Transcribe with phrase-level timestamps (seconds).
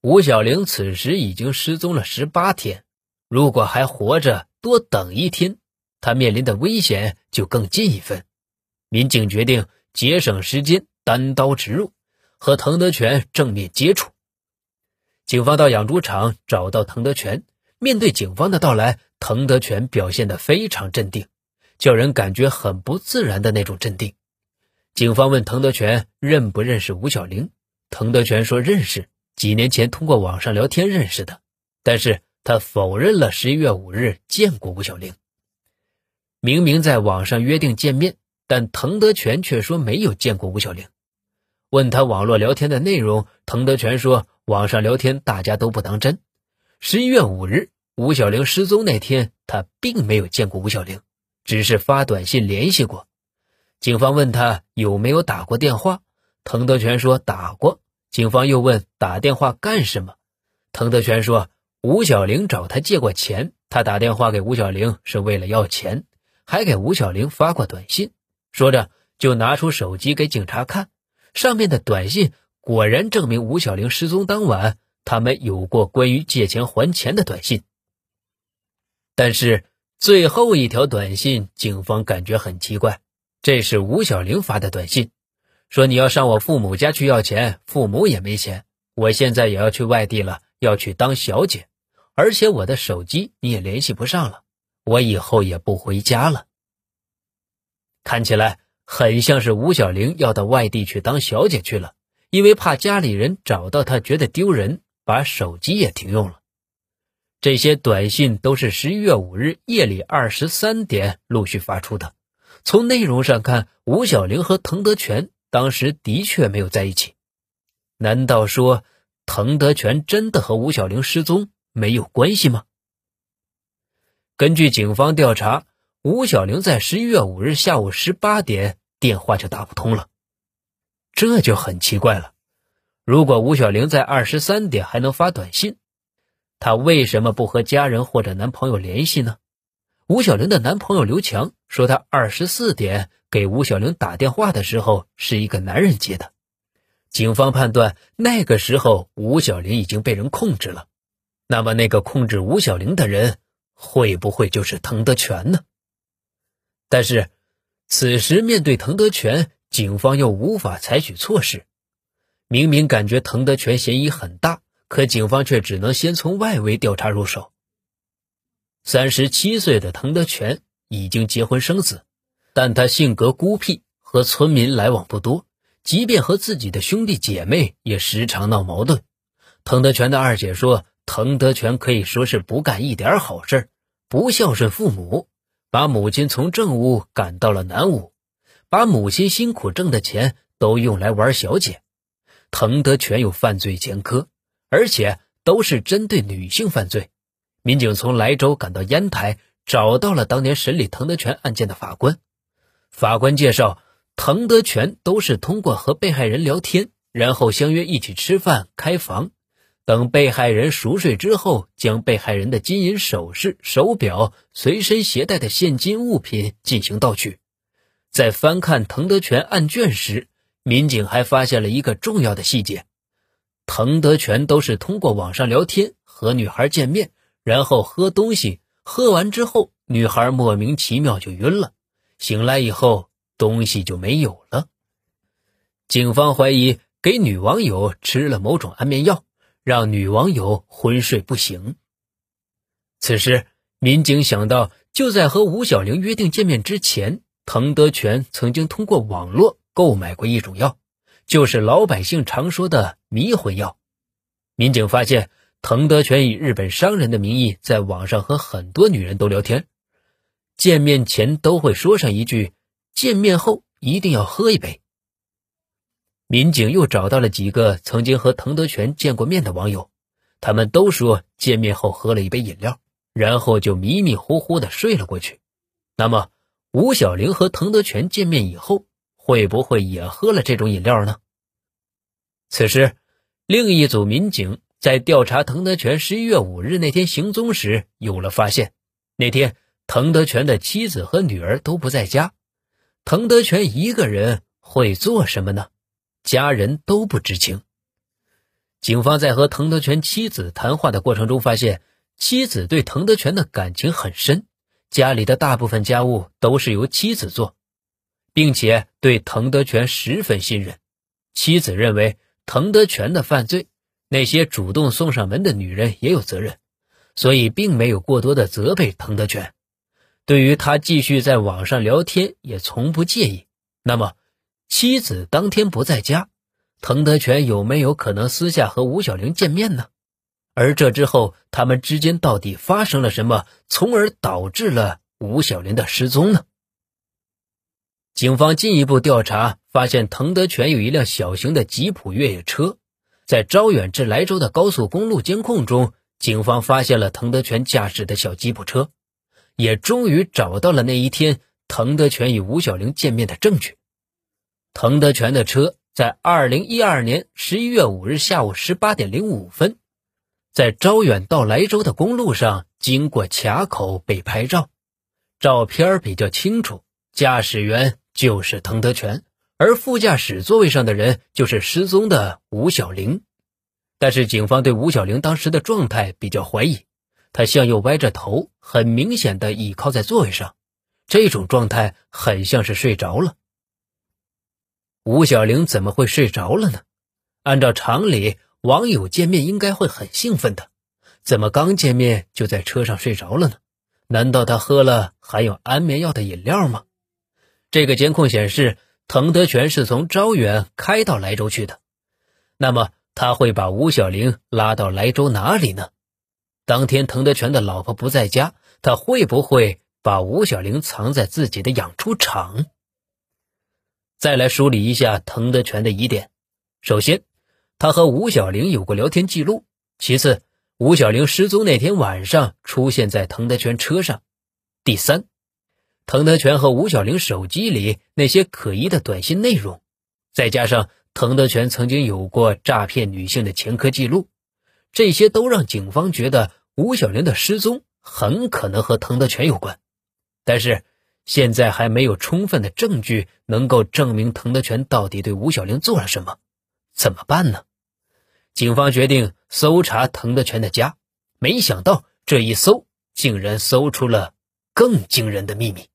[0.00, 2.84] 吴小玲此时已经失踪了十八天，
[3.28, 5.58] 如果还活着，多等一天，
[6.00, 8.24] 她面临的危险就更近一分。
[8.88, 11.92] 民警决定节省时间，单刀直入，
[12.38, 14.12] 和滕德全正面接触。
[15.26, 17.42] 警方到养猪场找到滕德全，
[17.80, 21.26] 面对警方的到来，滕德全表现得非常镇定，
[21.76, 24.14] 叫人感觉很不自然的那种镇定。
[24.94, 27.50] 警方问滕德全认不认识吴小玲，
[27.90, 29.08] 滕德全说认识，
[29.38, 31.40] 几年前通过网上聊天认识的，
[31.84, 35.14] 但是他否认了十一月五日见过吴小玲。
[36.40, 38.16] 明明在网上约定见面，
[38.48, 40.88] 但滕德全却说没有见过吴小玲。
[41.70, 44.26] 问他网络聊天的内容，滕德全说。
[44.44, 46.20] 网上聊天，大家都不当真。
[46.80, 51.02] 十一月五日，吴小玲失踪那天，他并没有见过吴小玲，
[51.44, 53.06] 只是发短信联系过。
[53.78, 56.00] 警方问他有没有打过电话，
[56.44, 57.80] 滕德全说打过。
[58.10, 60.14] 警方又问打电话干什么，
[60.72, 61.48] 滕德全说
[61.82, 66.04] 吴小玲找他借过钱，他打电话给吴小玲是为了要钱，
[66.44, 68.12] 还给吴小玲发过短信。
[68.50, 70.88] 说着就拿出手机给警察看，
[71.34, 72.32] 上面的短信。
[72.60, 77.62] 果然证明吴小玲失踪当晚，他们有过关于借钱还钱的短信。
[79.14, 79.64] 但是
[79.98, 83.00] 最后一条短信，警方感觉很奇怪。
[83.40, 85.10] 这是吴小玲发的短信，
[85.68, 88.64] 说你要上我父母家去要钱，父母也没钱。
[88.94, 91.68] 我现在也要去外地了，要去当小姐，
[92.14, 94.42] 而且我的手机你也联系不上了，
[94.84, 96.46] 我以后也不回家了。
[98.02, 101.94] 看起来很像是吴小玲要到外地去当小姐去了。
[102.30, 106.40] 因为怕家里人找到她觉得丢人，把手机也停用了。
[107.40, 112.12] 这些短信都是十一月五日夜里二十三点陆续发出的。
[112.64, 117.14] 从内容上看，吴小玲和滕德全当时的确没有在一起。
[117.96, 118.84] 难道说
[119.26, 122.64] 滕德全真的和吴小玲失踪没有关系吗？
[124.36, 125.66] 根据警方调查，
[126.02, 130.08] 吴小玲在十一月五日下午十八点电话就打不通了。
[131.12, 132.32] 这就很奇怪了。
[133.04, 135.76] 如果吴小玲在二十三点还能发短信，
[136.60, 139.38] 她为什么不和家人或者男朋友联系呢？
[140.06, 146.32] 吴小玲的男朋友刘强说，他二十四点给吴小玲打电话的时候是一个男人接的。
[147.10, 150.88] 警方判断，那个时候吴小玲已经被人控制了。
[151.46, 153.38] 那么，那个控制吴小玲的人
[153.72, 155.60] 会不会就是滕德全呢？
[156.88, 157.30] 但是，
[157.86, 159.50] 此时面对滕德全。
[159.70, 161.66] 警方又无法采取措施，
[162.48, 167.52] 明明感觉滕德全嫌疑很大，可警方却只能先从外围调查入手。
[168.82, 172.06] 三十七岁的滕德全已经结婚生子，
[172.58, 175.46] 但他性格孤僻，和村民来往不多，
[175.84, 179.04] 即便和自己的兄弟姐妹也时常闹矛盾。
[179.62, 183.68] 滕德全的二姐说，滕德全可以说是不干一点好事，
[184.08, 185.28] 不孝顺父母，
[185.70, 188.12] 把母亲从正屋赶到了南屋。
[188.68, 191.82] 把母亲辛苦挣的钱都用来玩小姐，
[192.50, 194.26] 滕德全有犯罪前科，
[194.68, 197.10] 而且都是针对女性犯罪。
[197.62, 202.18] 民警从莱州赶到烟台，找到了当年审理滕德全案件的法官。
[202.90, 203.78] 法官介绍，
[204.16, 209.30] 滕德全都是通过和被害人聊天，然后相约一起吃饭、开房，
[209.84, 217.38] 等被害人熟睡之后，将被害人的金银首饰、手表、随身携带的现金物品进行盗取。
[218.10, 220.28] 在翻看滕德全案卷时，
[220.64, 222.84] 民警还发现了一个重要的细节：
[223.66, 227.10] 滕德全都是通过网上聊天和女孩见面，
[227.44, 231.72] 然后喝东西，喝完之后，女孩莫名其妙就晕了，
[232.18, 233.08] 醒来以后
[233.38, 234.66] 东西就没有了。
[235.88, 239.24] 警方怀疑给女网友吃了某种安眠药，
[239.64, 241.76] 让女网友昏睡不醒。
[243.00, 243.46] 此时，
[243.78, 247.20] 民警想到，就在和吴小玲约定见面之前。
[247.46, 250.76] 滕德全曾经通过网络购买过一种药，
[251.26, 253.78] 就是老百姓常说的迷魂药。
[254.54, 255.30] 民警发现，
[255.62, 259.66] 滕德全以日本商人的名义在网上和很多女人都聊天，
[260.58, 262.52] 见面前都会说上一句
[262.92, 264.82] ：“见面后一定要喝一杯。”
[266.28, 269.90] 民警又找到了几个曾经和滕德全见过面的网友，
[270.40, 272.80] 他们都说见面后喝了一杯饮料，
[273.14, 275.40] 然后就迷迷糊糊的睡了过去。
[275.96, 276.28] 那么？
[276.70, 278.84] 吴小玲和滕德全见面以后，
[279.16, 281.16] 会不会也喝了这种饮料呢？
[282.50, 282.94] 此时，
[283.46, 288.74] 另一组民警在调查滕德全十一月五日那天行踪时有了发现。
[289.16, 289.56] 那天，
[289.88, 292.34] 滕德全的妻子和女儿都不在家，
[293.06, 295.68] 滕德全一个人会做什么呢？
[296.22, 297.62] 家人都不知情。
[298.82, 301.80] 警方在和滕德全妻子谈话的过程中发现，
[302.18, 304.44] 妻子对滕德全的感情很深，
[304.90, 307.56] 家里的大部分家务都是由妻子做，
[308.34, 310.76] 并且对滕德全十分信任。
[311.32, 313.68] 妻子认为滕德全的犯罪，
[314.10, 316.58] 那些主动送上门的女人也有责任，
[317.16, 319.54] 所以并没有过多的责备滕德全。
[320.28, 323.46] 对于他继续在网上聊天，也从不介意。
[323.82, 324.12] 那么，
[324.68, 326.28] 妻子当天不在家。
[326.82, 329.86] 滕德全有没有可能私下和吴小玲见面呢？
[330.52, 336.44] 而这之后，他们之间到底发生了什么，从而导致了吴小玲的失踪呢？
[338.12, 342.76] 警方进一步调查发现，滕德全有一辆小型的吉普越野车，
[343.24, 348.90] 在招远至莱州的高速公路监控中，警方发现了滕德全驾驶的小吉普车，
[349.58, 353.76] 也终于找到了那一天滕德全与吴小玲见面的证据。
[354.72, 355.74] 滕德全的车。
[355.94, 359.78] 在二零一二年十一月五日下午十八点零五分，
[360.52, 364.70] 在招远到莱州的公路上，经过卡口被拍照，
[365.40, 369.24] 照片比较清楚，驾驶员就是滕德全，
[369.56, 373.22] 而副驾驶座位上的人就是失踪的吴小玲。
[373.98, 376.84] 但是警方对吴小玲当时的状态比较怀疑，
[377.32, 380.54] 他向右歪着头，很明显的倚靠在座位上，
[381.06, 383.34] 这种状态很像是睡着了。
[385.04, 386.80] 吴小玲怎么会睡着了呢？
[387.42, 390.68] 按照常理，网友见面应该会很兴奋的，
[391.22, 393.54] 怎么刚见面就在车上睡着了呢？
[394.06, 396.84] 难道他喝了含有安眠药的饮料吗？
[397.70, 401.80] 这个监控显示，滕德全是从招远开到莱州去的。
[402.56, 405.90] 那么他会把吴小玲拉到莱州哪里呢？
[406.68, 412.66] 当天滕德全的老婆不在家，他会不会把吴小玲藏在自己的养猪场？
[414.18, 416.28] 再来梳理一下滕德全的疑点。
[416.82, 417.22] 首先，
[417.78, 419.64] 他和吴小玲有过聊天记录；
[419.98, 420.42] 其次，
[420.76, 424.18] 吴小玲失踪那天晚上出现在滕德全车上；
[424.84, 425.24] 第三，
[426.04, 429.80] 滕德全和吴小玲手机里那些可疑的短信内容，
[430.34, 434.28] 再加上滕德全曾经有过诈骗女性的前科记录，
[434.92, 439.80] 这些都让警方觉得吴小玲的失踪很可能和滕德全有关。
[440.44, 440.84] 但是，
[441.24, 446.38] 现在还没有充分的证据能够证明滕德全到底对吴小玲做了什么，
[446.94, 447.64] 怎么办呢？
[448.54, 450.94] 警方决定搜查滕德全的家，
[451.40, 454.32] 没想到这一搜竟然搜出了
[454.72, 455.88] 更惊人的秘密。